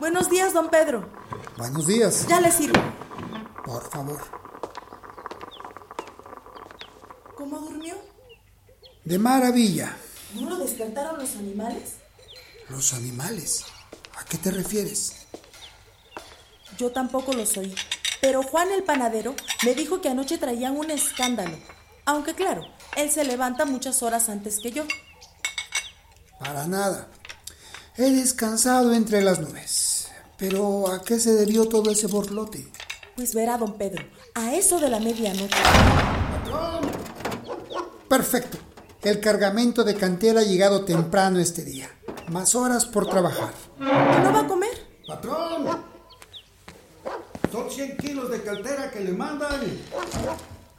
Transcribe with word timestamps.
Buenos 0.00 0.30
días, 0.30 0.52
don 0.52 0.68
Pedro. 0.70 1.08
Buenos 1.56 1.86
días. 1.86 2.26
Ya 2.28 2.40
le 2.40 2.52
sirvo. 2.52 2.80
Por 3.64 3.90
favor. 3.90 4.20
¿Cómo 7.36 7.58
durmió? 7.58 7.96
De 9.04 9.18
maravilla. 9.18 9.96
¿No 10.34 10.48
lo 10.50 10.56
despertaron 10.58 11.18
los 11.18 11.34
animales? 11.36 11.94
Los 12.68 12.92
animales. 12.94 13.64
¿A 14.16 14.24
qué 14.24 14.38
te 14.38 14.52
refieres? 14.52 15.26
Yo 16.76 16.92
tampoco 16.92 17.32
los 17.32 17.56
oí. 17.56 17.74
Pero 18.20 18.42
Juan 18.42 18.70
el 18.70 18.84
panadero 18.84 19.34
me 19.64 19.74
dijo 19.74 20.00
que 20.00 20.08
anoche 20.08 20.38
traían 20.38 20.76
un 20.76 20.90
escándalo. 20.90 21.56
Aunque 22.04 22.34
claro, 22.34 22.62
él 22.96 23.10
se 23.10 23.24
levanta 23.24 23.64
muchas 23.64 24.02
horas 24.02 24.28
antes 24.28 24.60
que 24.60 24.70
yo. 24.70 24.84
Para 26.38 26.66
nada. 26.66 27.08
He 27.96 28.10
descansado 28.10 28.94
entre 28.94 29.22
las 29.22 29.40
nubes. 29.40 29.87
Pero 30.38 30.88
¿a 30.88 31.02
qué 31.02 31.18
se 31.18 31.34
debió 31.34 31.68
todo 31.68 31.90
ese 31.90 32.06
borlote? 32.06 32.68
Pues 33.16 33.34
verá, 33.34 33.58
don 33.58 33.74
Pedro, 33.74 34.04
a 34.34 34.54
eso 34.54 34.78
de 34.78 34.88
la 34.88 35.00
medianoche. 35.00 35.56
Perfecto. 38.08 38.58
El 39.02 39.20
cargamento 39.20 39.82
de 39.82 39.96
cantera 39.96 40.40
ha 40.40 40.44
llegado 40.44 40.84
temprano 40.84 41.40
este 41.40 41.64
día. 41.64 41.90
Más 42.28 42.54
horas 42.54 42.86
por 42.86 43.08
trabajar. 43.08 43.52
¿No 43.78 44.32
va 44.32 44.40
a 44.40 44.46
comer? 44.46 44.70
¡Patrón! 45.06 45.66
Son 47.50 47.70
100 47.70 47.96
kilos 47.96 48.30
de 48.30 48.42
cantera 48.42 48.90
que 48.90 49.00
le 49.00 49.12
mandan. 49.12 49.60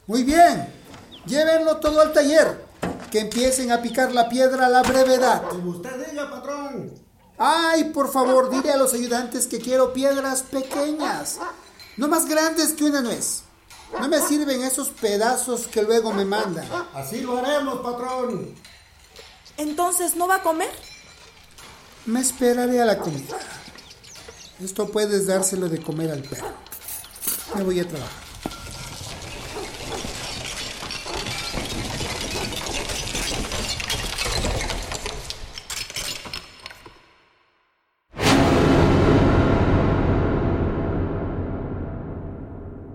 Muy 0.08 0.24
bien. 0.24 0.68
Llévenlo 1.26 1.78
todo 1.78 2.02
al 2.02 2.14
taller. 2.14 2.64
Que 3.12 3.22
empiecen 3.22 3.72
a 3.72 3.82
picar 3.82 4.14
la 4.14 4.30
piedra 4.30 4.68
a 4.68 4.70
la 4.70 4.84
brevedad. 4.84 5.44
Como 5.50 5.72
usted 5.72 6.10
diga, 6.10 6.30
patrón. 6.30 6.94
Ay, 7.40 7.86
por 7.86 8.12
favor, 8.12 8.50
dile 8.50 8.72
a 8.72 8.78
los 8.78 8.94
ayudantes 8.94 9.48
que 9.48 9.60
quiero 9.60 9.94
piedras 9.94 10.44
pequeñas. 10.44 11.38
No 11.96 12.10
más 12.10 12.26
grandes 12.26 12.74
que 12.74 12.84
una 12.84 13.02
nuez. 13.02 13.44
No 14.00 14.10
me 14.10 14.20
sirven 14.22 14.62
esos 14.62 14.90
pedazos 14.90 15.68
que 15.68 15.82
luego 15.82 16.14
me 16.14 16.26
mandan. 16.26 16.68
Así 16.94 17.22
lo 17.22 17.38
haremos, 17.38 17.80
patrón. 17.80 18.54
Entonces, 19.58 20.16
¿no 20.16 20.28
va 20.28 20.36
a 20.36 20.44
comer? 20.44 20.70
Me 22.06 22.20
esperaré 22.20 22.82
a 22.82 22.86
la 22.86 22.98
comida. 22.98 23.38
Esto 24.62 24.90
puedes 24.90 25.28
dárselo 25.28 25.70
de 25.70 25.82
comer 25.82 26.12
al 26.12 26.22
perro. 26.24 26.48
Me 27.56 27.64
voy 27.64 27.80
a 27.80 27.88
trabajar. 27.88 28.29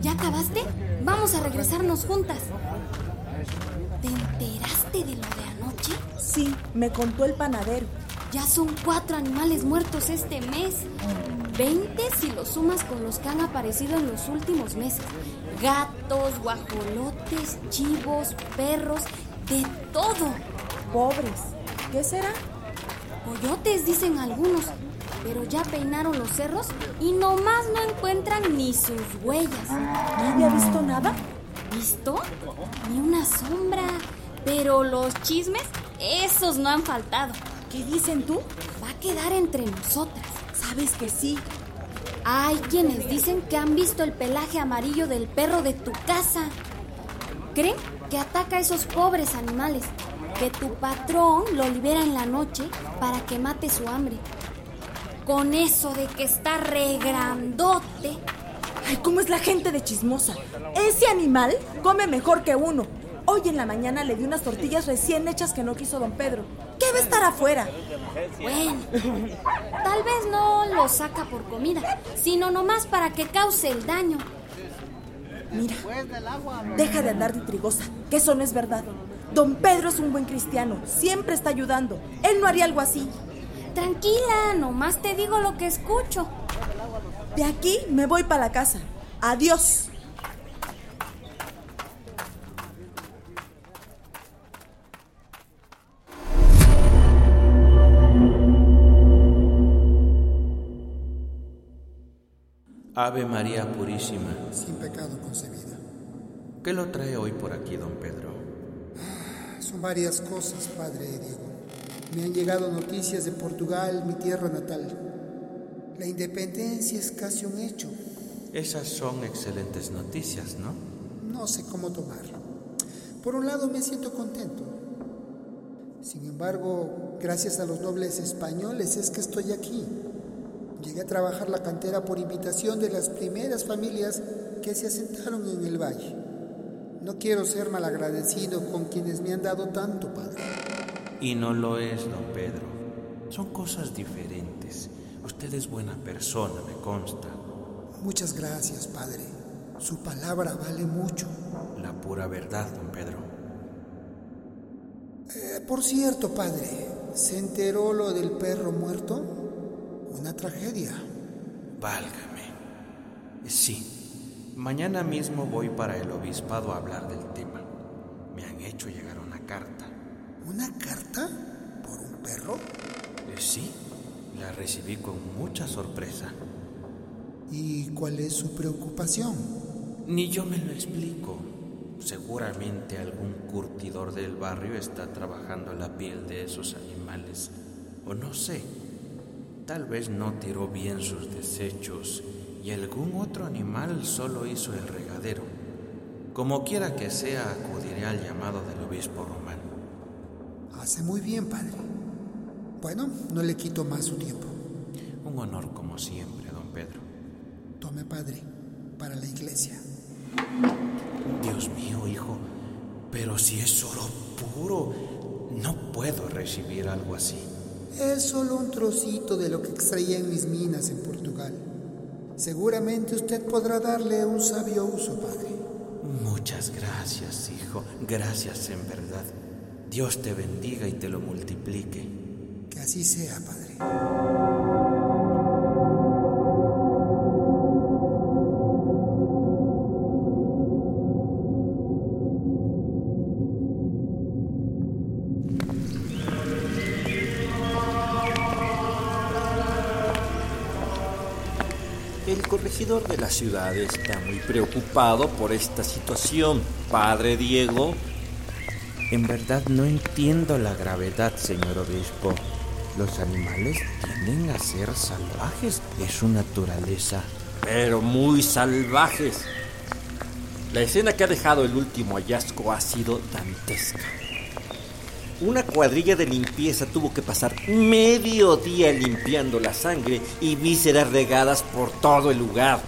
¿Ya 0.00 0.12
acabaste? 0.12 0.62
Vamos 1.02 1.34
a 1.34 1.40
regresarnos 1.40 2.04
juntas. 2.04 2.38
¿Te 4.00 4.08
enteraste 4.08 5.04
de 5.04 5.16
lo 5.16 5.22
de 5.22 5.44
anoche? 5.56 5.92
Sí, 6.18 6.54
me 6.74 6.90
contó 6.90 7.24
el 7.24 7.34
panadero. 7.34 7.86
Ya 8.30 8.42
son 8.42 8.68
cuatro 8.84 9.16
animales 9.16 9.64
muertos 9.64 10.08
este 10.10 10.40
mes. 10.40 10.74
Veinte 11.56 12.02
si 12.16 12.30
los 12.30 12.48
sumas 12.48 12.84
con 12.84 13.02
los 13.02 13.18
que 13.18 13.28
han 13.28 13.40
aparecido 13.40 13.96
en 13.96 14.06
los 14.12 14.28
últimos 14.28 14.76
meses. 14.76 15.04
Gatos, 15.60 16.38
guajolotes, 16.40 17.58
chivos, 17.70 18.34
perros, 18.56 19.02
de 19.48 19.66
todo. 19.92 20.32
Pobres. 20.92 21.40
¿Qué 21.90 22.04
será? 22.04 22.30
Coyotes, 23.24 23.84
dicen 23.84 24.18
algunos. 24.18 24.64
Pero 25.24 25.44
ya 25.44 25.62
peinaron 25.62 26.18
los 26.18 26.30
cerros 26.30 26.68
y 27.00 27.12
nomás 27.12 27.64
no 27.74 27.82
encuentran 27.82 28.56
ni 28.56 28.72
sus 28.72 29.00
huellas. 29.22 29.70
¿Nadie 29.70 30.44
ha 30.44 30.48
visto 30.48 30.82
nada? 30.82 31.12
¿Visto? 31.74 32.20
Ni 32.90 32.98
una 32.98 33.24
sombra. 33.24 33.82
Pero 34.44 34.84
los 34.84 35.14
chismes, 35.22 35.64
esos 36.00 36.56
no 36.56 36.68
han 36.68 36.82
faltado. 36.82 37.32
¿Qué 37.70 37.84
dicen 37.84 38.22
tú? 38.22 38.40
Va 38.82 38.90
a 38.90 39.00
quedar 39.00 39.32
entre 39.32 39.66
nosotras. 39.66 40.26
Sabes 40.54 40.92
que 40.92 41.08
sí. 41.08 41.38
Hay 42.24 42.56
quienes 42.56 43.08
dicen 43.08 43.42
que 43.42 43.56
han 43.56 43.74
visto 43.74 44.02
el 44.02 44.12
pelaje 44.12 44.58
amarillo 44.58 45.06
del 45.06 45.26
perro 45.26 45.62
de 45.62 45.74
tu 45.74 45.92
casa. 46.06 46.42
Creen 47.54 47.76
que 48.10 48.18
ataca 48.18 48.56
a 48.56 48.60
esos 48.60 48.84
pobres 48.84 49.34
animales, 49.34 49.84
que 50.38 50.50
tu 50.50 50.74
patrón 50.74 51.44
lo 51.54 51.68
libera 51.68 52.00
en 52.00 52.14
la 52.14 52.26
noche 52.26 52.68
para 53.00 53.24
que 53.26 53.38
mate 53.38 53.68
su 53.68 53.86
hambre. 53.88 54.16
Con 55.28 55.52
eso 55.52 55.92
de 55.92 56.06
que 56.06 56.24
está 56.24 56.56
regrandote. 56.56 58.16
Ay, 58.88 58.96
¿cómo 59.02 59.20
es 59.20 59.28
la 59.28 59.38
gente 59.38 59.70
de 59.70 59.84
chismosa? 59.84 60.34
Ese 60.74 61.06
animal 61.06 61.54
come 61.82 62.06
mejor 62.06 62.44
que 62.44 62.56
uno. 62.56 62.86
Hoy 63.26 63.42
en 63.44 63.58
la 63.58 63.66
mañana 63.66 64.04
le 64.04 64.16
di 64.16 64.24
unas 64.24 64.40
tortillas 64.40 64.86
recién 64.86 65.28
hechas 65.28 65.52
que 65.52 65.62
no 65.62 65.76
quiso 65.76 66.00
don 66.00 66.12
Pedro. 66.12 66.44
¿Qué 66.80 66.86
va 66.92 66.98
a 66.98 67.02
estar 67.02 67.22
afuera? 67.24 67.68
Bueno, 68.40 68.76
tal 69.84 70.02
vez 70.02 70.30
no 70.30 70.64
lo 70.64 70.88
saca 70.88 71.26
por 71.26 71.44
comida, 71.44 72.00
sino 72.16 72.50
nomás 72.50 72.86
para 72.86 73.12
que 73.12 73.26
cause 73.26 73.68
el 73.68 73.84
daño. 73.84 74.16
Mira, 75.50 75.74
deja 76.78 77.02
de 77.02 77.10
andar 77.10 77.34
de 77.34 77.42
trigosa, 77.42 77.84
que 78.08 78.16
eso 78.16 78.34
no 78.34 78.42
es 78.42 78.54
verdad. 78.54 78.82
Don 79.34 79.56
Pedro 79.56 79.90
es 79.90 79.98
un 79.98 80.10
buen 80.10 80.24
cristiano, 80.24 80.78
siempre 80.86 81.34
está 81.34 81.50
ayudando. 81.50 82.00
Él 82.22 82.40
no 82.40 82.46
haría 82.46 82.64
algo 82.64 82.80
así. 82.80 83.10
Tranquila, 83.78 84.54
nomás 84.58 85.00
te 85.00 85.14
digo 85.14 85.38
lo 85.38 85.56
que 85.56 85.68
escucho. 85.68 86.26
De 87.36 87.44
aquí 87.44 87.78
me 87.88 88.06
voy 88.06 88.24
para 88.24 88.46
la 88.46 88.50
casa. 88.50 88.80
Adiós. 89.20 89.88
Ave 102.96 103.24
María 103.26 103.70
Purísima, 103.70 104.32
Sin 104.50 104.74
pecado 104.74 105.20
concebida. 105.20 105.78
¿qué 106.64 106.72
lo 106.72 106.90
trae 106.90 107.16
hoy 107.16 107.30
por 107.30 107.52
aquí, 107.52 107.76
don 107.76 107.92
Pedro? 107.92 108.30
Son 109.60 109.80
varias 109.80 110.20
cosas, 110.20 110.66
padre 110.76 111.06
Diego. 111.20 111.47
Me 112.14 112.24
han 112.24 112.32
llegado 112.32 112.72
noticias 112.72 113.26
de 113.26 113.32
Portugal, 113.32 114.04
mi 114.06 114.14
tierra 114.14 114.48
natal. 114.48 114.88
La 115.98 116.06
independencia 116.06 116.98
es 116.98 117.10
casi 117.12 117.44
un 117.44 117.58
hecho. 117.58 117.88
Esas 118.52 118.88
son 118.88 119.24
excelentes 119.24 119.90
noticias, 119.90 120.56
¿no? 120.58 120.72
No 121.30 121.46
sé 121.46 121.64
cómo 121.64 121.90
tomarlo. 121.90 122.38
Por 123.22 123.34
un 123.34 123.46
lado 123.46 123.68
me 123.68 123.82
siento 123.82 124.14
contento. 124.14 124.64
Sin 126.00 126.24
embargo, 126.24 127.18
gracias 127.20 127.60
a 127.60 127.66
los 127.66 127.80
nobles 127.80 128.18
españoles 128.20 128.96
es 128.96 129.10
que 129.10 129.20
estoy 129.20 129.52
aquí. 129.52 129.84
Llegué 130.82 131.02
a 131.02 131.06
trabajar 131.06 131.50
la 131.50 131.62
cantera 131.62 132.04
por 132.04 132.18
invitación 132.18 132.80
de 132.80 132.88
las 132.88 133.10
primeras 133.10 133.64
familias 133.64 134.22
que 134.62 134.74
se 134.74 134.86
asentaron 134.86 135.46
en 135.46 135.66
el 135.66 135.76
valle. 135.76 136.16
No 137.02 137.18
quiero 137.18 137.44
ser 137.44 137.68
malagradecido 137.70 138.70
con 138.72 138.86
quienes 138.86 139.20
me 139.20 139.34
han 139.34 139.42
dado 139.42 139.68
tanto, 139.68 140.14
padre. 140.14 140.77
Y 141.20 141.34
no 141.34 141.52
lo 141.52 141.78
es, 141.78 142.04
don 142.04 142.24
Pedro. 142.34 142.66
Son 143.30 143.52
cosas 143.52 143.94
diferentes. 143.94 144.90
Usted 145.24 145.52
es 145.54 145.68
buena 145.68 145.94
persona, 145.96 146.60
me 146.66 146.80
consta. 146.80 147.28
Muchas 148.02 148.32
gracias, 148.32 148.86
padre. 148.86 149.22
Su 149.78 149.98
palabra 149.98 150.54
vale 150.54 150.84
mucho. 150.84 151.26
La 151.82 151.92
pura 151.92 152.26
verdad, 152.26 152.68
don 152.70 152.88
Pedro. 152.88 153.18
Eh, 155.34 155.60
por 155.66 155.82
cierto, 155.82 156.32
padre, 156.32 156.88
¿se 157.14 157.38
enteró 157.38 157.92
lo 157.92 158.12
del 158.12 158.30
perro 158.32 158.72
muerto? 158.72 159.22
Una 160.18 160.34
tragedia. 160.34 160.92
Válgame. 161.80 162.38
Sí, 163.46 164.52
mañana 164.56 165.02
mismo 165.02 165.46
voy 165.46 165.68
para 165.68 165.96
el 165.96 166.10
obispado 166.10 166.72
a 166.72 166.78
hablar 166.78 167.08
del 167.08 167.32
tema. 167.32 167.60
Me 168.34 168.44
han 168.44 168.60
hecho 168.60 168.88
llegar 168.88 169.18
una 169.18 169.40
carta. 169.44 169.97
¿Una 170.48 170.72
carta? 170.78 171.28
¿Por 171.86 172.00
un 172.00 172.22
perro? 172.22 172.54
Eh, 172.54 173.38
sí, 173.38 173.70
la 174.40 174.50
recibí 174.50 174.96
con 174.96 175.16
mucha 175.36 175.66
sorpresa. 175.68 176.32
¿Y 177.52 177.88
cuál 177.88 178.18
es 178.18 178.32
su 178.32 178.54
preocupación? 178.54 179.36
Ni 180.06 180.30
yo 180.30 180.46
me 180.46 180.56
lo 180.56 180.72
explico. 180.72 181.36
Seguramente 182.00 182.96
algún 182.96 183.34
curtidor 183.50 184.14
del 184.14 184.36
barrio 184.36 184.74
está 184.76 185.12
trabajando 185.12 185.74
la 185.74 185.98
piel 185.98 186.26
de 186.26 186.44
esos 186.44 186.74
animales. 186.74 187.50
O 188.06 188.14
no 188.14 188.32
sé. 188.32 188.62
Tal 189.66 189.84
vez 189.84 190.08
no 190.08 190.32
tiró 190.40 190.68
bien 190.68 191.02
sus 191.02 191.30
desechos 191.30 192.22
y 192.64 192.70
algún 192.70 193.20
otro 193.20 193.44
animal 193.44 194.06
solo 194.06 194.46
hizo 194.46 194.72
el 194.72 194.88
regadero. 194.88 195.42
Como 196.32 196.64
quiera 196.64 196.96
que 196.96 197.10
sea, 197.10 197.50
acudiré 197.50 198.06
al 198.06 198.24
llamado 198.24 198.62
del 198.62 198.82
obispo 198.88 199.24
romano. 199.24 199.67
Hace 200.80 201.02
muy 201.02 201.20
bien, 201.20 201.46
padre. 201.46 201.72
Bueno, 202.80 203.08
no 203.32 203.42
le 203.42 203.56
quito 203.56 203.84
más 203.84 204.04
su 204.04 204.16
tiempo. 204.16 204.46
Un 205.24 205.38
honor 205.38 205.72
como 205.72 205.98
siempre, 205.98 206.50
don 206.50 206.72
Pedro. 206.72 207.00
Tome, 207.80 208.04
padre, 208.04 208.42
para 208.98 209.16
la 209.16 209.26
iglesia. 209.26 209.80
Dios 211.42 211.68
mío, 211.70 212.06
hijo, 212.06 212.38
pero 213.10 213.36
si 213.38 213.58
es 213.58 213.84
oro 213.84 214.02
puro, 214.54 214.92
no 215.62 215.92
puedo 215.92 216.28
recibir 216.28 216.88
algo 216.88 217.14
así. 217.14 217.38
Es 217.98 218.22
solo 218.22 218.56
un 218.56 218.70
trocito 218.70 219.36
de 219.36 219.48
lo 219.48 219.60
que 219.62 219.70
extraía 219.70 220.18
en 220.18 220.30
mis 220.30 220.46
minas 220.46 220.88
en 220.90 220.98
Portugal. 220.98 221.52
Seguramente 222.36 223.16
usted 223.16 223.44
podrá 223.44 223.80
darle 223.80 224.24
un 224.24 224.40
sabio 224.40 224.84
uso, 224.84 225.18
padre. 225.18 225.48
Muchas 226.22 226.70
gracias, 226.70 227.50
hijo. 227.50 227.82
Gracias 228.06 228.70
en 228.70 228.86
verdad. 228.88 229.24
Dios 229.90 230.20
te 230.20 230.34
bendiga 230.34 230.86
y 230.86 230.92
te 230.92 231.08
lo 231.08 231.18
multiplique. 231.18 232.04
Que 232.70 232.78
así 232.80 233.04
sea, 233.04 233.38
padre. 233.40 233.68
El 252.26 252.46
corregidor 252.46 253.08
de 253.08 253.16
la 253.16 253.30
ciudad 253.30 253.74
está 253.74 254.20
muy 254.20 254.38
preocupado 254.40 255.30
por 255.30 255.50
esta 255.50 255.82
situación. 255.82 256.60
Padre 256.90 257.38
Diego, 257.38 257.94
En 259.10 259.26
verdad 259.26 259.62
no 259.68 259.84
entiendo 259.84 260.58
la 260.58 260.74
gravedad, 260.74 261.34
señor 261.36 261.78
obispo. 261.78 262.34
Los 262.98 263.18
animales 263.20 263.78
tienden 264.04 264.50
a 264.50 264.58
ser 264.58 264.94
salvajes. 264.94 265.80
Es 265.98 266.12
su 266.12 266.28
naturaleza. 266.28 267.22
pero 267.62 268.02
muy 268.02 268.42
salvajes. 268.42 269.44
La 270.74 270.82
escena 270.82 271.14
que 271.14 271.24
ha 271.24 271.26
dejado 271.26 271.64
el 271.64 271.74
último 271.74 272.16
hallazgo 272.16 272.70
ha 272.70 272.80
sido 272.80 273.20
dantesca. 273.32 274.04
Una 275.40 275.62
cuadrilla 275.62 276.14
de 276.14 276.26
limpieza 276.26 276.84
tuvo 276.84 277.12
que 277.14 277.22
pasar 277.22 277.54
medio 277.68 278.56
día 278.56 278.92
limpiando 278.92 279.58
la 279.58 279.72
sangre 279.72 280.20
y 280.40 280.56
vísceras 280.56 281.10
regadas 281.10 281.62
por 281.62 281.90
todo 282.00 282.30
el 282.30 282.38
lugar. 282.38 282.80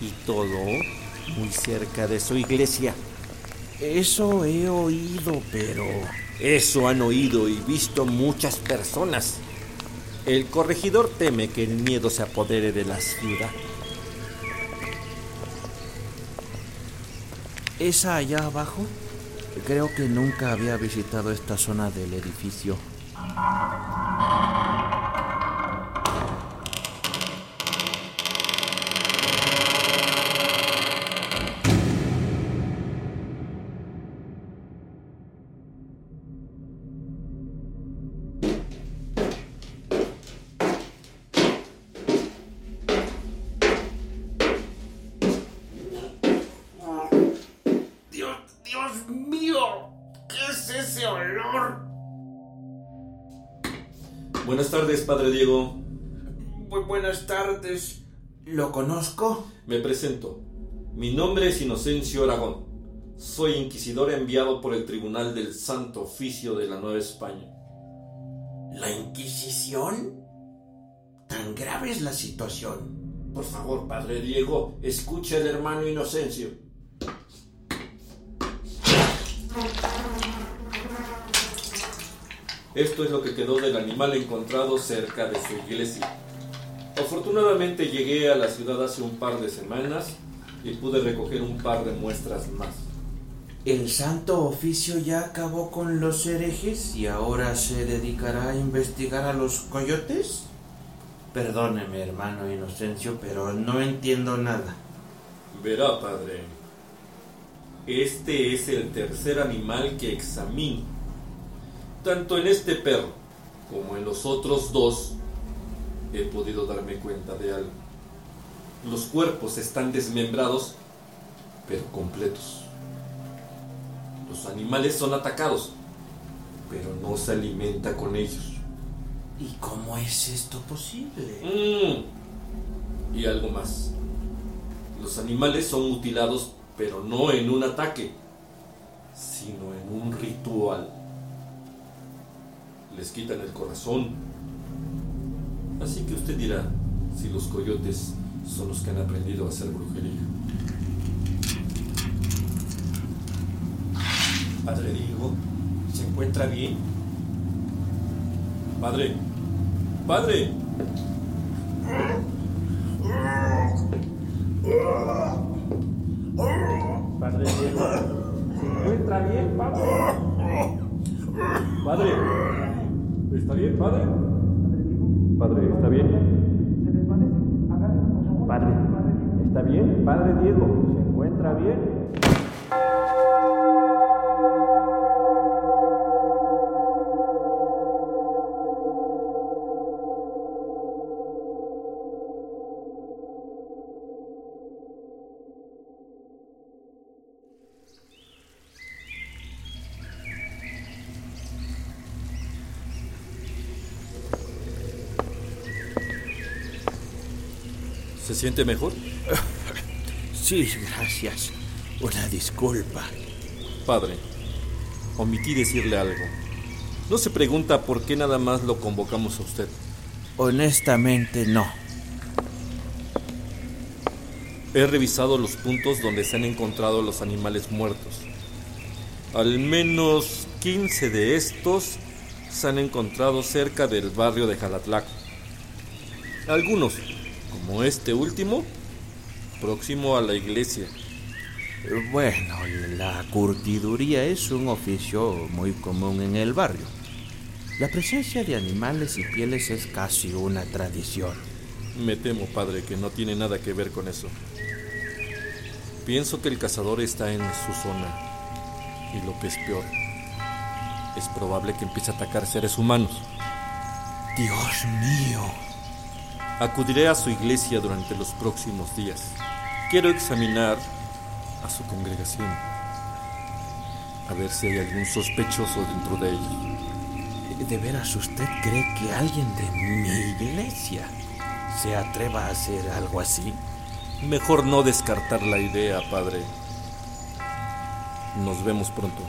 Y 0.00 0.10
todo 0.24 0.64
muy 1.36 1.50
cerca 1.50 2.06
de 2.06 2.18
su 2.20 2.36
iglesia. 2.36 2.94
Eso 3.80 4.44
he 4.44 4.68
oído, 4.68 5.42
pero... 5.52 5.84
Eso 6.40 6.86
han 6.86 7.02
oído 7.02 7.48
y 7.48 7.56
visto 7.66 8.04
muchas 8.04 8.56
personas. 8.56 9.38
El 10.24 10.46
corregidor 10.46 11.10
teme 11.18 11.48
que 11.48 11.64
el 11.64 11.70
miedo 11.70 12.10
se 12.10 12.22
apodere 12.22 12.70
de 12.70 12.84
la 12.84 13.00
ciudad. 13.00 13.50
¿Esa 17.80 18.16
allá 18.16 18.44
abajo? 18.44 18.86
Creo 19.66 19.92
que 19.94 20.08
nunca 20.08 20.52
había 20.52 20.76
visitado 20.76 21.32
esta 21.32 21.56
zona 21.56 21.90
del 21.90 22.14
edificio. 22.14 22.76
Tardes. 57.28 58.00
¿Lo 58.46 58.72
conozco? 58.72 59.46
Me 59.66 59.78
presento. 59.80 60.40
Mi 60.94 61.14
nombre 61.14 61.48
es 61.48 61.60
Inocencio 61.60 62.24
Aragón. 62.24 62.66
Soy 63.18 63.52
inquisidor 63.52 64.10
enviado 64.10 64.62
por 64.62 64.74
el 64.74 64.86
Tribunal 64.86 65.34
del 65.34 65.52
Santo 65.54 66.02
Oficio 66.02 66.54
de 66.54 66.66
la 66.66 66.80
Nueva 66.80 66.98
España. 66.98 67.52
¿La 68.72 68.90
Inquisición? 68.90 70.24
¿Tan 71.28 71.54
grave 71.54 71.90
es 71.90 72.00
la 72.00 72.14
situación? 72.14 73.30
Por 73.34 73.44
favor, 73.44 73.86
Padre 73.86 74.22
Diego, 74.22 74.78
escuche 74.80 75.36
al 75.36 75.46
hermano 75.46 75.86
Inocencio. 75.86 76.48
Esto 82.74 83.04
es 83.04 83.10
lo 83.10 83.20
que 83.20 83.34
quedó 83.34 83.60
del 83.60 83.76
animal 83.76 84.14
encontrado 84.14 84.78
cerca 84.78 85.28
de 85.28 85.34
su 85.34 85.54
iglesia. 85.66 86.18
Afortunadamente 87.00 87.86
llegué 87.86 88.30
a 88.30 88.36
la 88.36 88.48
ciudad 88.48 88.82
hace 88.82 89.02
un 89.02 89.16
par 89.18 89.40
de 89.40 89.48
semanas 89.48 90.16
y 90.64 90.74
pude 90.74 91.00
recoger 91.00 91.42
un 91.42 91.58
par 91.58 91.84
de 91.84 91.92
muestras 91.92 92.48
más. 92.48 92.74
¿El 93.64 93.88
Santo 93.88 94.44
Oficio 94.44 94.98
ya 94.98 95.20
acabó 95.20 95.70
con 95.70 96.00
los 96.00 96.26
herejes 96.26 96.96
y 96.96 97.06
ahora 97.06 97.54
se 97.54 97.84
dedicará 97.84 98.50
a 98.50 98.56
investigar 98.56 99.24
a 99.24 99.32
los 99.32 99.60
coyotes? 99.60 100.44
Perdóneme, 101.32 102.00
hermano 102.00 102.50
Inocencio, 102.50 103.18
pero 103.20 103.52
no 103.52 103.80
entiendo 103.80 104.36
nada. 104.36 104.74
Verá, 105.62 106.00
padre. 106.00 106.42
Este 107.86 108.54
es 108.54 108.68
el 108.68 108.90
tercer 108.90 109.38
animal 109.38 109.96
que 109.98 110.12
examino. 110.12 110.82
Tanto 112.02 112.38
en 112.38 112.46
este 112.46 112.74
perro 112.74 113.12
como 113.70 113.96
en 113.96 114.04
los 114.04 114.24
otros 114.24 114.72
dos 114.72 115.17
he 116.12 116.24
podido 116.24 116.66
darme 116.66 116.96
cuenta 116.96 117.34
de 117.34 117.52
algo. 117.52 117.70
Los 118.88 119.06
cuerpos 119.06 119.58
están 119.58 119.92
desmembrados, 119.92 120.74
pero 121.66 121.84
completos. 121.86 122.62
Los 124.28 124.46
animales 124.46 124.94
son 124.94 125.14
atacados, 125.14 125.72
pero 126.70 126.94
no 127.02 127.16
se 127.16 127.32
alimenta 127.32 127.96
con 127.96 128.14
ellos. 128.14 128.54
¿Y 129.40 129.54
cómo 129.60 129.96
es 129.96 130.28
esto 130.28 130.60
posible? 130.62 131.40
Mm. 131.42 133.16
Y 133.16 133.26
algo 133.26 133.48
más. 133.48 133.92
Los 135.00 135.18
animales 135.18 135.66
son 135.66 135.90
mutilados, 135.90 136.52
pero 136.76 137.02
no 137.02 137.30
en 137.30 137.48
un 137.50 137.62
ataque, 137.62 138.12
sino 139.14 139.72
en 139.74 140.02
un 140.02 140.12
ritual. 140.12 140.88
Les 142.96 143.10
quitan 143.10 143.40
el 143.40 143.52
corazón. 143.52 144.10
Así 145.82 146.02
que 146.02 146.14
usted 146.14 146.36
dirá 146.36 146.64
si 147.16 147.28
los 147.28 147.44
coyotes 147.44 148.14
son 148.46 148.68
los 148.68 148.80
que 148.80 148.90
han 148.90 148.98
aprendido 148.98 149.46
a 149.46 149.48
hacer 149.48 149.68
brujería. 149.68 150.20
Padre 154.64 154.92
Diego, 154.92 155.32
¿se 155.94 156.06
encuentra 156.06 156.46
bien? 156.46 156.76
Padre, 158.80 159.14
padre. 160.06 160.52
Padre 167.18 167.44
Diego, 167.60 167.80
¿se 168.60 168.66
encuentra 168.66 169.28
bien, 169.28 169.56
padre? 169.56 169.82
Padre, 171.84 172.10
¿está 173.34 173.54
bien, 173.54 173.78
padre? 173.78 174.27
Padre, 175.38 175.68
¿está 175.72 175.88
bien? 175.88 176.08
Se 176.84 176.90
desvanece. 176.90 177.34
Agárrenlo, 177.72 178.08
por 178.14 178.24
favor. 178.24 178.48
Padre, 178.48 178.72
¿está 179.46 179.62
bien? 179.62 180.02
Padre 180.04 180.34
Diego, 180.42 180.66
¿se 180.94 181.08
encuentra 181.08 181.54
bien? 181.54 181.78
¿Se 208.28 208.34
siente 208.34 208.64
mejor? 208.66 208.92
Sí, 210.34 210.70
gracias. 210.96 211.50
Una 212.00 212.26
disculpa. 212.28 213.04
Padre, 213.84 214.14
omití 215.18 215.52
decirle 215.52 215.98
algo. 215.98 216.24
No 217.10 217.18
se 217.18 217.28
pregunta 217.28 217.82
por 217.82 218.02
qué 218.02 218.16
nada 218.16 218.38
más 218.38 218.62
lo 218.62 218.80
convocamos 218.80 219.38
a 219.40 219.42
usted. 219.42 219.68
Honestamente, 220.38 221.44
no. 221.46 221.70
He 224.72 224.86
revisado 224.86 225.36
los 225.36 225.56
puntos 225.56 226.00
donde 226.00 226.24
se 226.24 226.36
han 226.36 226.44
encontrado 226.44 227.02
los 227.02 227.20
animales 227.20 227.70
muertos. 227.70 228.20
Al 229.34 229.58
menos 229.58 230.46
15 230.60 231.10
de 231.10 231.36
estos 231.36 231.96
se 232.50 232.68
han 232.68 232.78
encontrado 232.78 233.42
cerca 233.42 233.86
del 233.86 234.08
barrio 234.08 234.46
de 234.46 234.56
Jalatlac. 234.56 235.04
Algunos, 236.46 236.94
como 237.50 237.82
este 237.82 238.14
último, 238.14 238.64
próximo 239.60 240.16
a 240.16 240.22
la 240.22 240.34
iglesia. 240.34 240.86
Bueno, 242.10 242.56
la 242.96 243.24
curtiduría 243.30 244.24
es 244.24 244.50
un 244.50 244.68
oficio 244.68 245.32
muy 245.50 245.72
común 245.72 246.20
en 246.22 246.36
el 246.36 246.52
barrio. 246.52 246.86
La 247.78 247.88
presencia 247.88 248.42
de 248.42 248.56
animales 248.56 249.16
y 249.18 249.24
pieles 249.24 249.70
es 249.70 249.86
casi 249.86 250.32
una 250.32 250.64
tradición. 250.64 251.32
Me 252.04 252.16
temo, 252.16 252.46
padre, 252.46 252.82
que 252.82 252.96
no 252.96 253.10
tiene 253.10 253.36
nada 253.36 253.60
que 253.60 253.72
ver 253.72 253.90
con 253.90 254.08
eso. 254.08 254.28
Pienso 256.04 256.42
que 256.42 256.48
el 256.48 256.58
cazador 256.58 257.00
está 257.00 257.32
en 257.32 257.40
su 257.40 257.72
zona. 257.82 258.12
Y 259.14 259.24
lo 259.24 259.38
que 259.38 259.46
es 259.46 259.56
peor, 259.58 259.84
es 261.16 261.28
probable 261.28 261.74
que 261.78 261.84
empiece 261.84 262.10
a 262.10 262.14
atacar 262.14 262.46
seres 262.46 262.78
humanos. 262.78 263.22
Dios 264.36 264.84
mío. 265.00 265.67
Acudiré 266.60 267.06
a 267.06 267.14
su 267.14 267.30
iglesia 267.30 267.78
durante 267.78 268.16
los 268.16 268.30
próximos 268.32 268.96
días. 268.96 269.30
Quiero 269.92 270.10
examinar 270.10 270.76
a 271.64 271.70
su 271.70 271.84
congregación. 271.84 272.48
A 274.28 274.34
ver 274.34 274.50
si 274.50 274.66
hay 274.66 274.80
algún 274.80 275.06
sospechoso 275.06 275.80
dentro 275.82 276.16
de 276.16 276.30
ellos. 276.30 277.68
¿De 277.68 277.78
veras 277.78 278.12
usted 278.16 278.48
cree 278.60 278.92
que 278.94 279.12
alguien 279.12 279.46
de 279.54 279.70
mi 279.70 280.08
iglesia 280.08 281.06
se 281.80 281.94
atreva 281.94 282.46
a 282.46 282.50
hacer 282.50 282.90
algo 282.90 283.20
así? 283.20 283.54
Mejor 284.24 284.64
no 284.64 284.82
descartar 284.82 285.42
la 285.42 285.58
idea, 285.58 286.00
padre. 286.10 286.42
Nos 288.36 288.64
vemos 288.64 288.90
pronto. 288.90 289.22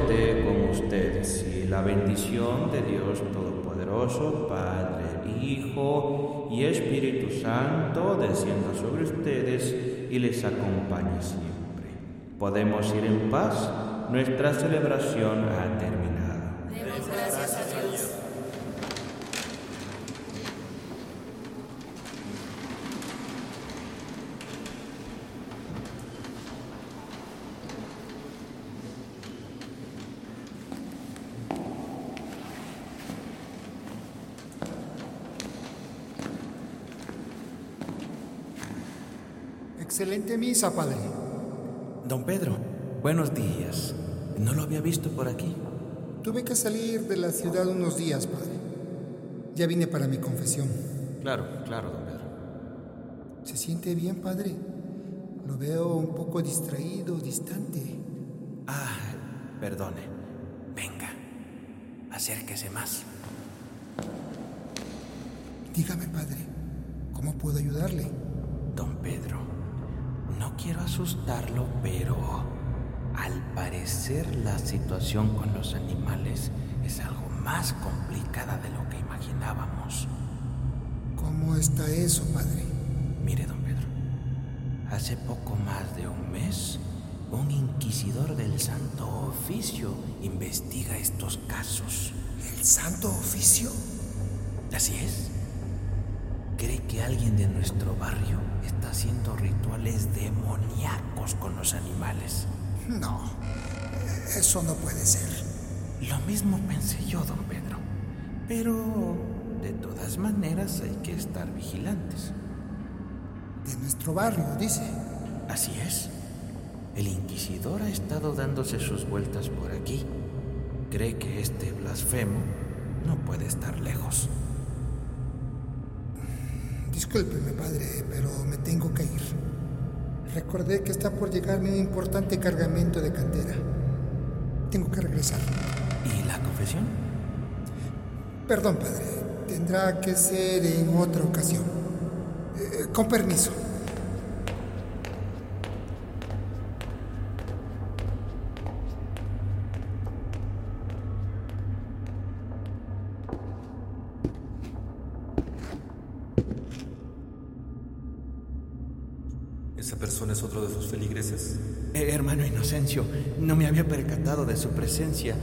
Esté 0.00 0.42
con 0.44 0.70
ustedes 0.70 1.46
y 1.46 1.68
la 1.68 1.82
bendición 1.82 2.70
de 2.70 2.82
Dios 2.82 3.20
Todopoderoso, 3.32 4.46
Padre, 4.48 5.04
Hijo 5.40 6.48
y 6.50 6.64
Espíritu 6.64 7.40
Santo 7.40 8.16
descienda 8.16 8.74
sobre 8.74 9.04
ustedes 9.04 9.74
y 10.10 10.18
les 10.18 10.44
acompañe 10.44 11.20
siempre. 11.20 11.90
Podemos 12.38 12.94
ir 12.94 13.04
en 13.04 13.30
paz, 13.30 13.70
nuestra 14.10 14.54
celebración 14.54 15.44
ha 15.48 15.78
terminado. 15.78 16.50
Demos 16.70 17.06
gracias 17.06 17.56
a 17.56 17.88
Dios. 17.88 18.20
Excelente 39.80 40.36
misa, 40.36 40.74
padre. 40.74 40.98
Don 42.06 42.24
Pedro, 42.24 42.56
buenos 43.02 43.34
días. 43.34 43.94
No 44.38 44.52
lo 44.52 44.62
había 44.62 44.80
visto 44.80 45.08
por 45.10 45.26
aquí. 45.26 45.56
Tuve 46.22 46.44
que 46.44 46.54
salir 46.54 47.08
de 47.08 47.16
la 47.16 47.30
ciudad 47.30 47.66
unos 47.66 47.96
días, 47.96 48.26
padre. 48.26 48.52
Ya 49.54 49.66
vine 49.66 49.86
para 49.86 50.06
mi 50.06 50.18
confesión. 50.18 50.68
Claro, 51.22 51.46
claro, 51.64 51.90
don 51.90 52.04
Pedro. 52.04 52.20
¿Se 53.44 53.56
siente 53.56 53.94
bien, 53.94 54.16
padre? 54.16 54.54
Lo 55.46 55.56
veo 55.56 55.94
un 55.96 56.14
poco 56.14 56.42
distraído, 56.42 57.16
distante. 57.16 57.98
Ah, 58.66 58.98
perdone. 59.60 60.02
Venga, 60.76 61.10
acérquese 62.12 62.68
más. 62.68 63.02
Dígame, 65.74 66.06
padre, 66.08 66.36
¿cómo 67.14 67.32
puedo 67.34 67.58
ayudarle? 67.58 68.06
Don 68.76 68.96
Pedro, 68.96 69.59
quiero 70.62 70.80
asustarlo, 70.80 71.66
pero 71.82 72.16
al 73.16 73.54
parecer 73.54 74.34
la 74.36 74.58
situación 74.58 75.34
con 75.36 75.52
los 75.54 75.74
animales 75.74 76.50
es 76.84 77.00
algo 77.00 77.28
más 77.42 77.72
complicada 77.74 78.58
de 78.58 78.68
lo 78.70 78.88
que 78.88 78.98
imaginábamos. 78.98 80.08
¿Cómo 81.16 81.56
está 81.56 81.88
eso, 81.88 82.24
padre? 82.32 82.64
Mire, 83.24 83.46
don 83.46 83.58
Pedro, 83.58 83.86
hace 84.90 85.16
poco 85.16 85.56
más 85.56 85.96
de 85.96 86.08
un 86.08 86.30
mes, 86.30 86.78
un 87.30 87.50
inquisidor 87.50 88.36
del 88.36 88.58
Santo 88.58 89.08
Oficio 89.28 89.94
investiga 90.22 90.96
estos 90.98 91.38
casos. 91.48 92.12
¿El 92.56 92.64
Santo 92.64 93.08
Oficio? 93.08 93.70
Así 94.72 94.96
es. 94.96 95.30
Cree 96.60 96.82
que 96.82 97.02
alguien 97.02 97.38
de 97.38 97.48
nuestro 97.48 97.96
barrio 97.96 98.38
está 98.66 98.90
haciendo 98.90 99.34
rituales 99.34 100.14
demoníacos 100.14 101.34
con 101.36 101.56
los 101.56 101.72
animales. 101.72 102.46
No, 102.86 103.22
eso 104.36 104.62
no 104.62 104.74
puede 104.74 105.06
ser. 105.06 105.30
Lo 106.06 106.18
mismo 106.26 106.58
pensé 106.68 107.02
yo, 107.06 107.24
don 107.24 107.38
Pedro. 107.44 107.78
Pero 108.46 109.16
de 109.62 109.70
todas 109.70 110.18
maneras 110.18 110.82
hay 110.82 110.96
que 111.02 111.14
estar 111.14 111.50
vigilantes. 111.50 112.32
De 113.64 113.74
nuestro 113.76 114.12
barrio, 114.12 114.44
dice. 114.58 114.82
Así 115.48 115.72
es. 115.80 116.10
El 116.94 117.06
inquisidor 117.06 117.80
ha 117.80 117.88
estado 117.88 118.34
dándose 118.34 118.80
sus 118.80 119.08
vueltas 119.08 119.48
por 119.48 119.72
aquí. 119.72 120.04
Cree 120.90 121.16
que 121.16 121.40
este 121.40 121.72
blasfemo 121.72 122.40
no 123.06 123.16
puede 123.24 123.46
estar 123.46 123.80
lejos. 123.80 124.28
Discúlpeme, 127.00 127.52
padre, 127.52 128.04
pero 128.10 128.28
me 128.44 128.58
tengo 128.58 128.92
que 128.92 129.02
ir. 129.04 129.22
Recordé 130.34 130.82
que 130.82 130.92
está 130.92 131.10
por 131.10 131.30
llegarme 131.30 131.70
un 131.70 131.76
importante 131.76 132.38
cargamento 132.38 133.00
de 133.00 133.10
cantera. 133.10 133.54
Tengo 134.70 134.90
que 134.90 135.00
regresar. 135.00 135.38
¿Y 136.04 136.28
la 136.28 136.38
confesión? 136.42 136.84
Perdón, 138.46 138.76
padre. 138.76 139.02
Tendrá 139.48 139.98
que 139.98 140.14
ser 140.14 140.66
en 140.66 140.94
otra 140.94 141.22
ocasión. 141.22 141.62
Eh, 142.58 142.88
con 142.92 143.08
permiso. 143.08 143.50
No 163.38 163.56
me 163.56 163.66
había 163.66 163.86
percatado 163.86 164.46
de 164.46 164.56
su 164.56 164.70
presencia. 164.70 165.34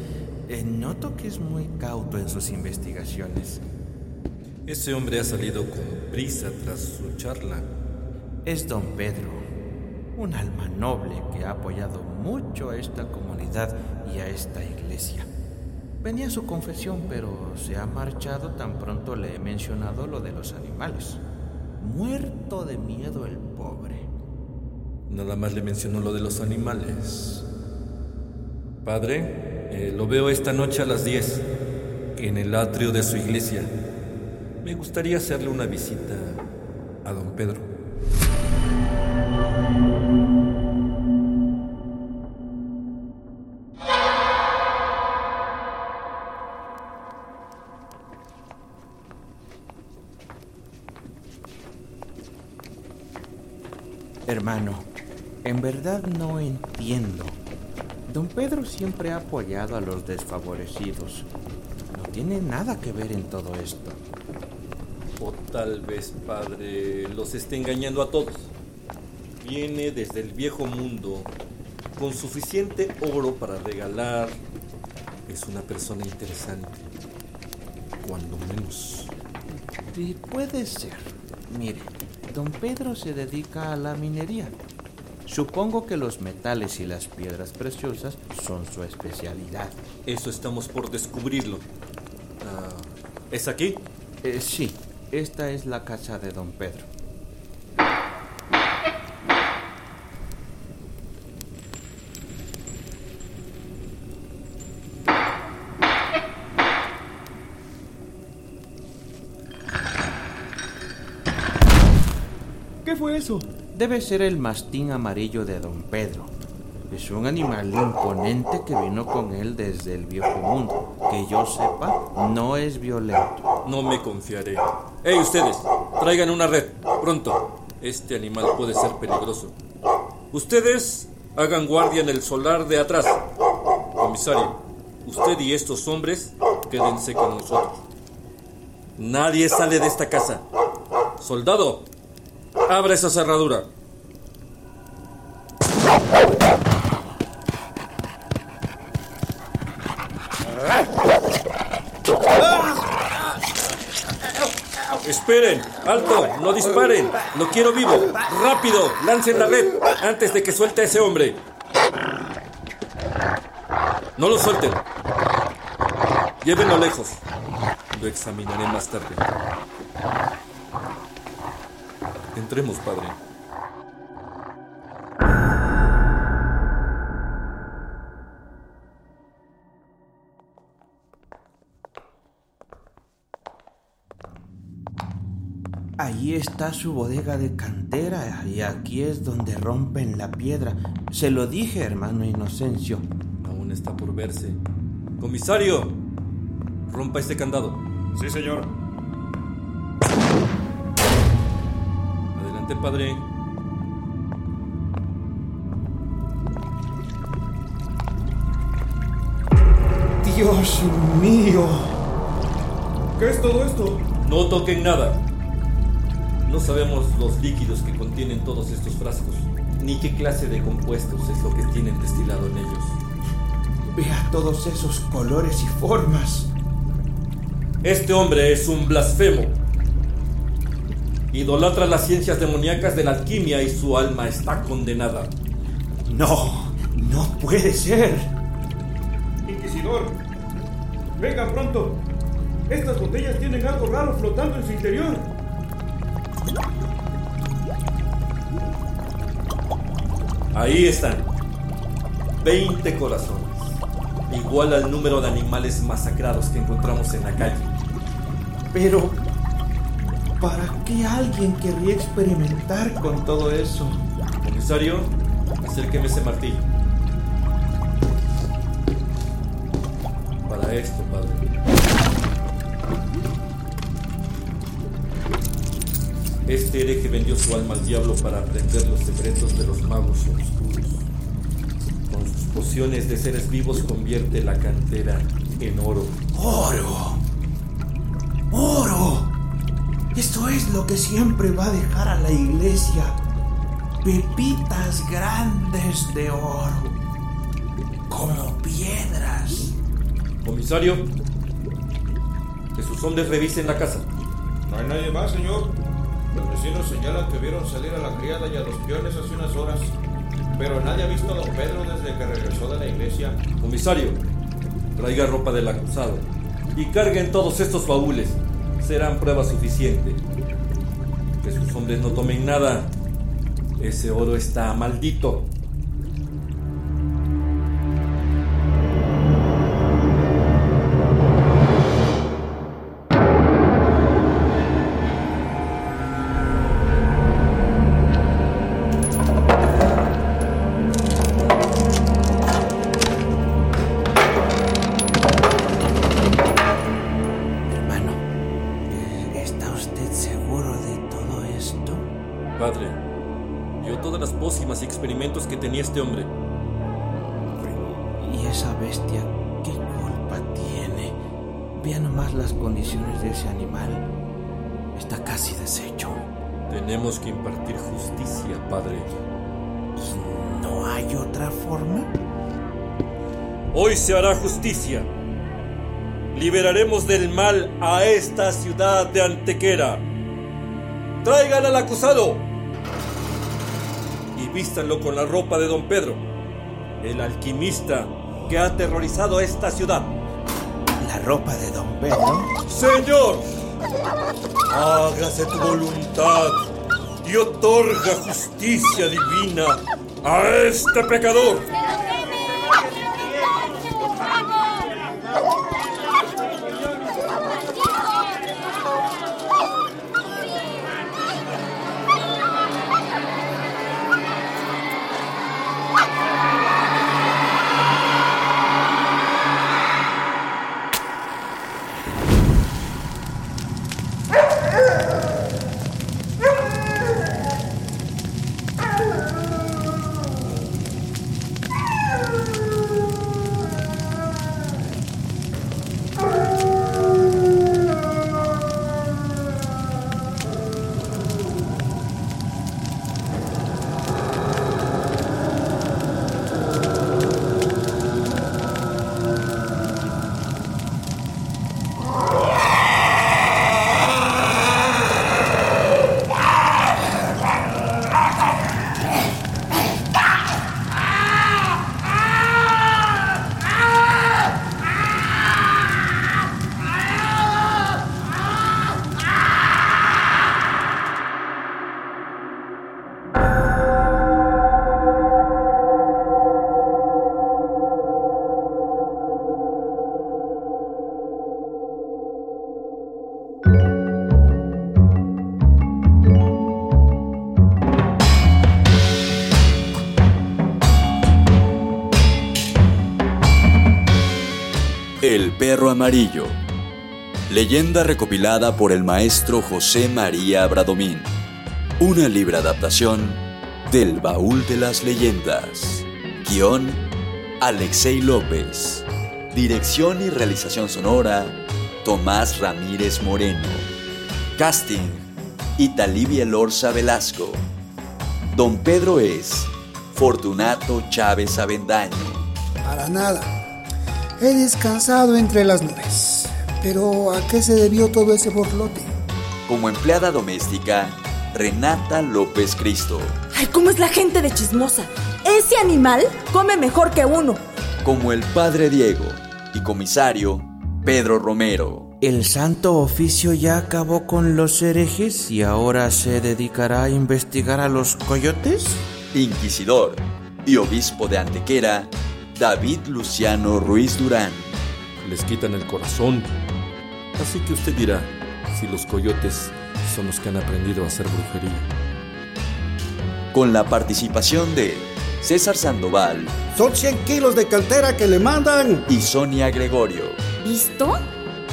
Eh, 0.49 0.63
noto 0.63 1.15
que 1.15 1.27
es 1.27 1.39
muy 1.39 1.67
cauto 1.79 2.17
en 2.17 2.29
sus 2.29 2.49
investigaciones. 2.49 3.61
Ese 4.65 4.93
hombre 4.93 5.19
ha 5.19 5.23
salido 5.23 5.69
con 5.69 6.11
prisa 6.11 6.49
tras 6.63 6.79
su 6.79 7.15
charla. 7.15 7.61
Es 8.45 8.67
don 8.67 8.95
Pedro, 8.95 9.29
un 10.17 10.33
alma 10.33 10.67
noble 10.67 11.21
que 11.33 11.45
ha 11.45 11.51
apoyado 11.51 12.01
mucho 12.01 12.69
a 12.71 12.77
esta 12.77 13.07
comunidad 13.07 13.75
y 14.13 14.19
a 14.19 14.27
esta 14.27 14.63
iglesia. 14.63 15.25
Venía 16.01 16.27
a 16.27 16.31
su 16.31 16.45
confesión, 16.45 17.03
pero 17.09 17.53
se 17.55 17.77
ha 17.77 17.85
marchado 17.85 18.51
tan 18.51 18.79
pronto 18.79 19.15
le 19.15 19.35
he 19.35 19.39
mencionado 19.39 20.07
lo 20.07 20.21
de 20.21 20.31
los 20.31 20.53
animales. 20.53 21.17
Muerto 21.95 22.65
de 22.65 22.77
miedo 22.77 23.25
el 23.25 23.37
pobre. 23.37 24.16
Nada 25.11 25.35
más 25.35 25.53
le 25.53 25.61
mencionó 25.61 25.99
lo 25.99 26.13
de 26.13 26.21
los 26.21 26.41
animales. 26.41 27.43
Padre, 28.85 29.69
eh, 29.71 29.93
lo 29.95 30.07
veo 30.07 30.29
esta 30.29 30.53
noche 30.53 30.81
a 30.81 30.85
las 30.85 31.03
10 31.03 31.41
en 32.17 32.37
el 32.37 32.55
atrio 32.55 32.91
de 32.91 33.03
su 33.03 33.17
iglesia. 33.17 33.61
Me 34.63 34.73
gustaría 34.73 35.17
hacerle 35.17 35.49
una 35.49 35.65
visita 35.65 36.15
a 37.05 37.13
don 37.13 37.31
Pedro. 37.35 37.61
Hermano, 54.27 54.86
no 56.07 56.39
entiendo. 56.39 57.25
Don 58.13 58.27
Pedro 58.27 58.65
siempre 58.65 59.11
ha 59.11 59.17
apoyado 59.17 59.75
a 59.75 59.81
los 59.81 60.07
desfavorecidos. 60.07 61.23
No 61.97 62.03
tiene 62.11 62.41
nada 62.41 62.79
que 62.79 62.91
ver 62.91 63.11
en 63.11 63.23
todo 63.23 63.53
esto. 63.55 63.91
O 65.21 65.31
tal 65.51 65.81
vez, 65.81 66.13
padre, 66.25 67.07
los 67.09 67.35
esté 67.35 67.57
engañando 67.57 68.01
a 68.01 68.09
todos. 68.09 68.33
Viene 69.47 69.91
desde 69.91 70.21
el 70.21 70.29
viejo 70.29 70.65
mundo 70.65 71.23
con 71.99 72.13
suficiente 72.13 72.89
oro 73.13 73.35
para 73.35 73.57
regalar. 73.59 74.29
Es 75.29 75.43
una 75.43 75.61
persona 75.61 76.05
interesante. 76.05 76.69
Cuando 78.07 78.37
menos. 78.47 79.05
Sí, 79.93 80.15
puede 80.31 80.65
ser. 80.65 80.93
Mire, 81.59 81.79
don 82.33 82.51
Pedro 82.51 82.95
se 82.95 83.13
dedica 83.13 83.73
a 83.73 83.75
la 83.75 83.95
minería. 83.95 84.47
Supongo 85.27 85.85
que 85.85 85.97
los 85.97 86.21
metales 86.21 86.79
y 86.79 86.85
las 86.85 87.07
piedras 87.07 87.51
preciosas 87.51 88.17
son 88.41 88.65
su 88.65 88.81
especialidad. 88.83 89.69
Eso 90.05 90.29
estamos 90.29 90.69
por 90.69 90.89
descubrirlo. 90.89 91.59
Ah, 92.45 92.69
¿Es 93.29 93.49
aquí? 93.49 93.75
Eh, 94.23 94.39
sí, 94.41 94.71
esta 95.11 95.51
es 95.51 95.65
la 95.65 95.83
casa 95.83 96.17
de 96.17 96.31
don 96.31 96.53
Pedro. 96.53 96.96
Debe 113.77 114.01
ser 114.01 114.23
el 114.23 114.39
mastín 114.39 114.91
amarillo 114.91 115.45
de 115.45 115.59
don 115.59 115.83
Pedro. 115.83 116.25
Es 116.91 117.11
un 117.11 117.27
animal 117.27 117.71
imponente 117.71 118.63
que 118.65 118.73
vino 118.73 119.05
con 119.05 119.35
él 119.35 119.55
desde 119.55 119.93
el 119.93 120.07
viejo 120.07 120.35
mundo. 120.39 120.95
Que 121.11 121.27
yo 121.27 121.45
sepa, 121.45 122.27
no 122.29 122.57
es 122.57 122.79
violento. 122.79 123.65
No 123.67 123.83
me 123.83 124.01
confiaré. 124.01 124.57
¡Hey, 125.03 125.19
ustedes! 125.19 125.57
Traigan 125.99 126.31
una 126.31 126.47
red, 126.47 126.65
pronto. 127.03 127.51
Este 127.79 128.15
animal 128.15 128.45
puede 128.57 128.73
ser 128.73 128.93
peligroso. 128.93 129.51
Ustedes 130.33 131.07
hagan 131.35 131.67
guardia 131.67 132.01
en 132.01 132.09
el 132.09 132.23
solar 132.23 132.67
de 132.67 132.79
atrás. 132.79 133.05
Comisario, 133.93 134.55
usted 135.05 135.39
y 135.39 135.53
estos 135.53 135.87
hombres 135.87 136.33
quédense 136.71 137.13
con 137.13 137.37
nosotros. 137.37 137.77
Nadie 138.97 139.47
sale 139.49 139.79
de 139.79 139.85
esta 139.85 140.09
casa. 140.09 140.41
Soldado, 141.19 141.83
abra 142.69 142.93
esa 142.93 143.09
cerradura. 143.09 143.63
Esperen, 155.07 155.61
alto, 155.85 156.27
no 156.41 156.51
disparen, 156.51 157.09
lo 157.37 157.49
quiero 157.49 157.71
vivo. 157.71 158.11
Rápido, 158.43 158.91
lancen 159.05 159.39
la 159.39 159.47
red 159.47 159.73
antes 160.01 160.33
de 160.33 160.43
que 160.43 160.51
suelte 160.51 160.81
a 160.81 160.83
ese 160.83 160.99
hombre. 160.99 161.35
No 164.17 164.29
lo 164.29 164.37
suelten. 164.37 164.71
Llévenlo 166.43 166.77
lejos. 166.77 167.09
Lo 168.01 168.07
examinaré 168.07 168.67
más 168.67 168.87
tarde. 168.87 169.15
Entremos, 172.37 172.77
padre. 172.77 173.07
Ahí 185.97 186.35
está 186.35 186.73
su 186.73 186.93
bodega 186.93 187.37
de 187.37 187.55
cantera 187.55 188.45
y 188.45 188.61
aquí 188.61 189.01
es 189.01 189.23
donde 189.23 189.55
rompen 189.55 190.19
la 190.19 190.31
piedra. 190.31 190.75
Se 191.11 191.31
lo 191.31 191.47
dije, 191.47 191.81
hermano 191.81 192.23
Inocencio. 192.23 192.99
Aún 193.45 193.71
está 193.71 193.97
por 193.97 194.13
verse. 194.13 194.53
Comisario, 195.19 195.91
rompa 196.91 197.19
este 197.19 197.35
candado. 197.35 197.75
Sí, 198.21 198.29
señor. 198.29 198.76
Adelante, 202.67 202.75
padre. 202.75 203.15
Dios 210.35 210.83
mío. 211.21 211.65
¿Qué 213.19 213.29
es 213.29 213.41
todo 213.41 213.63
esto? 213.63 213.97
No 214.29 214.47
toquen 214.47 214.83
nada. 214.83 215.19
No 216.49 216.59
sabemos 216.59 217.05
los 217.17 217.39
líquidos 217.41 217.81
que 217.81 217.97
contienen 217.97 218.39
todos 218.43 218.69
estos 218.71 218.93
frascos, 218.95 219.35
ni 219.81 219.99
qué 219.99 220.15
clase 220.15 220.47
de 220.47 220.61
compuestos 220.61 221.21
es 221.29 221.41
lo 221.43 221.53
que 221.55 221.63
tienen 221.73 221.99
destilado 222.01 222.47
en 222.47 222.57
ellos. 222.57 222.83
Vea 223.95 224.27
todos 224.31 224.67
esos 224.67 224.99
colores 225.11 225.63
y 225.63 225.67
formas. 225.79 226.47
Este 227.83 228.13
hombre 228.13 228.51
es 228.51 228.67
un 228.67 228.87
blasfemo. 228.87 229.66
Idolatra 231.33 231.85
las 231.85 232.07
ciencias 232.07 232.39
demoníacas 232.39 232.95
de 232.95 233.03
la 233.03 233.11
alquimia 233.11 233.61
y 233.61 233.69
su 233.69 233.97
alma 233.97 234.27
está 234.27 234.61
condenada. 234.63 235.27
No, 236.11 236.71
no 236.95 237.37
puede 237.39 237.73
ser. 237.73 238.15
Inquisidor, 239.47 240.03
vengan 241.19 241.53
pronto. 241.53 241.95
Estas 242.69 242.99
botellas 242.99 243.37
tienen 243.39 243.65
algo 243.65 243.87
raro 243.87 244.13
flotando 244.17 244.57
en 244.57 244.65
su 244.65 244.71
interior. 244.73 245.17
Ahí 250.55 250.87
están. 250.87 251.15
20 252.43 252.97
corazones. 252.97 253.43
Igual 254.33 254.73
al 254.73 254.89
número 254.89 255.21
de 255.21 255.27
animales 255.27 255.81
masacrados 255.83 256.47
que 256.47 256.59
encontramos 256.59 257.13
en 257.13 257.23
la 257.23 257.31
calle. 257.35 257.55
Pero, 258.73 259.11
¿para 260.41 260.67
qué 260.85 261.05
alguien 261.05 261.53
querría 261.53 261.95
experimentar 261.95 262.93
con 262.95 263.25
todo 263.25 263.51
eso? 263.51 263.89
Comisario, 264.43 264.99
acérqueme 265.67 266.07
ese 266.07 266.21
martillo. 266.21 266.59
Para 270.49 270.73
esto, 270.73 271.03
padre. 271.11 271.29
Este 276.47 276.81
hereje 276.81 277.09
vendió 277.09 277.35
su 277.35 277.53
alma 277.55 277.73
al 277.73 277.85
diablo 277.85 278.15
para 278.15 278.39
aprender 278.39 278.87
los 278.87 279.01
secretos 279.01 279.57
de 279.57 279.67
los 279.67 279.81
magos 279.81 280.19
oscuros. 280.19 280.87
Con 282.11 282.25
sus 282.25 282.43
pociones 282.53 283.09
de 283.09 283.17
seres 283.17 283.49
vivos 283.49 283.79
convierte 283.83 284.41
la 284.43 284.57
cantera 284.57 285.19
en 285.59 285.79
oro. 285.79 286.05
¡Oro! 286.37 287.16
Esto 290.17 290.49
es 290.49 290.67
lo 290.69 290.87
que 290.87 290.97
siempre 290.97 291.51
va 291.51 291.67
a 291.67 291.69
dejar 291.69 292.07
a 292.07 292.19
la 292.19 292.31
iglesia. 292.31 293.03
pepitas 294.03 295.07
grandes 295.11 296.11
de 296.15 296.31
oro, 296.31 296.71
como 298.09 298.57
piedras. 298.63 299.73
Comisario, 300.43 300.95
que 302.75 302.81
sus 302.81 303.03
hombres 303.03 303.29
revisen 303.29 303.67
la 303.67 303.77
casa. 303.77 303.99
No 304.71 304.77
hay 304.77 304.87
nadie 304.87 305.11
más, 305.11 305.33
señor. 305.33 305.69
Los 306.35 306.49
vecinos 306.49 306.87
señalan 306.87 307.31
que 307.31 307.37
vieron 307.37 307.69
salir 307.69 307.93
a 307.93 307.99
la 307.99 308.17
criada 308.17 308.47
y 308.47 308.55
a 308.55 308.61
los 308.61 308.75
peones 308.87 309.15
hace 309.15 309.35
unas 309.35 309.55
horas, 309.55 309.79
pero 310.57 310.81
nadie 310.81 311.03
ha 311.03 311.07
visto 311.07 311.31
a 311.31 311.37
don 311.37 311.55
Pedro 311.55 311.83
desde 311.83 312.17
que 312.17 312.25
regresó 312.25 312.67
de 312.69 312.79
la 312.79 312.87
iglesia. 312.87 313.35
Comisario, 313.61 314.09
traiga 314.95 315.27
ropa 315.27 315.51
del 315.51 315.67
acusado 315.67 316.17
y 316.75 316.85
carguen 316.85 317.31
todos 317.31 317.59
estos 317.59 317.85
baúles. 317.85 318.29
Serán 318.85 319.19
prueba 319.19 319.43
suficiente. 319.43 320.15
Que 321.43 321.51
sus 321.51 321.73
hombres 321.75 322.01
no 322.01 322.09
tomen 322.09 322.45
nada. 322.45 322.83
Ese 323.81 324.11
oro 324.11 324.35
está 324.35 324.73
maldito. 324.73 325.45
Vea 361.87 362.01
nomás 362.01 362.33
las 362.33 362.51
condiciones 362.51 363.21
de 363.21 363.29
ese 363.29 363.47
animal. 363.47 363.87
Está 364.99 365.23
casi 365.23 365.55
deshecho. 365.55 366.09
Tenemos 366.69 367.17
que 367.17 367.29
impartir 367.29 367.77
justicia, 367.77 368.57
Padre. 368.69 368.97
¿No 370.61 370.85
hay 370.85 371.15
otra 371.15 371.49
forma? 371.49 372.03
Hoy 373.73 373.95
se 373.95 374.13
hará 374.17 374.35
justicia. 374.35 375.01
Liberaremos 376.37 377.07
del 377.07 377.29
mal 377.29 377.71
a 377.79 378.03
esta 378.03 378.51
ciudad 378.51 379.07
de 379.07 379.21
Antequera. 379.21 379.97
Traigan 381.23 381.67
al 381.67 381.75
acusado 381.77 382.35
y 384.43 384.49
vístanlo 384.49 384.99
con 384.99 385.15
la 385.15 385.25
ropa 385.25 385.57
de 385.57 385.67
don 385.67 385.83
Pedro, 385.83 386.15
el 387.01 387.21
alquimista 387.21 388.05
que 388.49 388.57
ha 388.57 388.65
aterrorizado 388.65 389.37
a 389.37 389.43
esta 389.45 389.71
ciudad. 389.71 390.16
¿La 391.17 391.23
ropa 391.23 391.55
de 391.55 391.71
don 391.71 391.99
Pedro? 391.99 392.45
Señor, 392.69 393.39
hágase 394.71 395.45
tu 395.47 395.57
voluntad 395.57 396.47
y 397.25 397.35
otorga 397.35 398.13
justicia 398.23 399.07
divina 399.07 399.79
a 400.23 400.43
este 400.67 401.03
pecador. 401.05 401.59
Amarillo. 495.97 496.45
Leyenda 497.49 498.03
recopilada 498.03 498.77
por 498.77 498.91
el 498.91 499.03
maestro 499.03 499.63
José 499.63 500.07
María 500.07 500.67
Bradomín. 500.67 501.19
Una 501.99 502.29
libre 502.29 502.57
adaptación 502.57 503.33
del 503.91 504.21
Baúl 504.21 504.63
de 504.67 504.77
las 504.77 505.03
Leyendas. 505.03 506.03
Guión 506.47 506.91
Alexei 507.61 508.21
López. 508.21 509.03
Dirección 509.55 510.21
y 510.21 510.29
realización 510.29 510.87
sonora 510.87 511.47
Tomás 512.05 512.59
Ramírez 512.59 513.23
Moreno. 513.23 513.67
Casting 514.59 515.09
Italivia 515.79 516.45
Lorza 516.45 516.91
Velasco. 516.91 517.51
Don 518.55 518.77
Pedro 518.83 519.19
es 519.19 519.65
Fortunato 520.13 521.03
Chávez 521.09 521.57
Avendaño. 521.57 522.15
Para 522.85 523.09
nada. 523.09 523.56
He 524.39 524.53
descansado 524.53 525.35
entre 525.35 525.65
las 525.65 525.81
nubes. 525.81 526.47
Pero 526.83 527.33
¿a 527.33 527.45
qué 527.47 527.63
se 527.63 527.73
debió 527.73 528.09
todo 528.09 528.35
ese 528.35 528.51
borlote? 528.51 529.01
Como 529.67 529.89
empleada 529.89 530.31
doméstica, 530.31 531.09
Renata 531.55 532.21
López 532.21 532.75
Cristo. 532.75 533.19
Ay, 533.55 533.65
¿cómo 533.65 533.89
es 533.89 533.97
la 533.97 534.09
gente 534.09 534.43
de 534.43 534.51
chismosa? 534.51 535.03
Ese 535.43 535.77
animal 535.77 536.21
come 536.53 536.77
mejor 536.77 537.09
que 537.09 537.25
uno. 537.25 537.55
Como 538.03 538.31
el 538.31 538.43
padre 538.53 538.91
Diego 538.91 539.25
y 539.73 539.81
comisario 539.81 540.61
Pedro 541.03 541.39
Romero. 541.39 542.11
El 542.21 542.45
santo 542.45 542.95
oficio 542.97 543.53
ya 543.53 543.77
acabó 543.77 544.27
con 544.27 544.55
los 544.55 544.83
herejes 544.83 545.49
y 545.49 545.63
ahora 545.63 546.11
se 546.11 546.41
dedicará 546.41 547.03
a 547.03 547.09
investigar 547.09 547.79
a 547.79 547.89
los 547.89 548.15
coyotes. 548.15 548.85
Inquisidor 549.33 550.15
y 550.65 550.77
obispo 550.77 551.27
de 551.27 551.39
Antequera, 551.39 552.07
David 552.59 552.99
Luciano 553.07 553.79
Ruiz 553.79 554.17
Durán. 554.17 554.51
Les 555.29 555.43
quitan 555.43 555.73
el 555.75 555.85
corazón. 555.85 556.41
Así 557.39 557.59
que 557.59 557.73
usted 557.73 557.93
dirá 557.93 558.21
si 558.79 558.87
los 558.87 559.05
coyotes 559.05 559.69
son 560.15 560.27
los 560.27 560.39
que 560.39 560.49
han 560.49 560.57
aprendido 560.57 561.03
a 561.03 561.07
hacer 561.07 561.27
brujería. 561.27 561.77
Con 563.53 563.73
la 563.73 563.83
participación 563.83 564.73
de 564.75 564.97
César 565.41 565.77
Sandoval 565.77 566.45
Son 566.75 566.95
100 566.95 567.25
kilos 567.25 567.55
de 567.55 567.67
caltera 567.67 568.17
que 568.17 568.27
le 568.27 568.39
mandan. 568.39 569.05
y 569.07 569.21
Sonia 569.21 569.69
Gregorio. 569.69 570.23
¿Visto? 570.65 571.15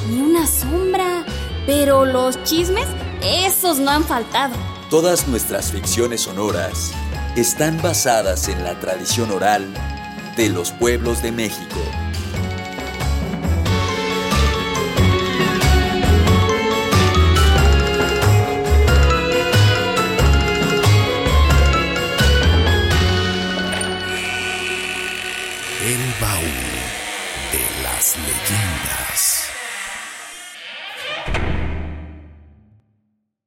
Ni 0.09 0.21
una 0.21 0.45
sombra. 0.45 1.25
Pero 1.65 2.05
los 2.05 2.41
chismes, 2.43 2.85
esos 3.23 3.79
no 3.79 3.89
han 3.89 4.03
faltado. 4.03 4.53
Todas 4.91 5.27
nuestras 5.27 5.71
ficciones 5.71 6.21
sonoras 6.21 6.91
están 7.35 7.81
basadas 7.81 8.47
en 8.49 8.63
la 8.63 8.79
tradición 8.79 9.31
oral 9.31 9.67
de 10.35 10.49
los 10.49 10.71
pueblos 10.71 11.21
de 11.21 11.31
México. 11.31 11.79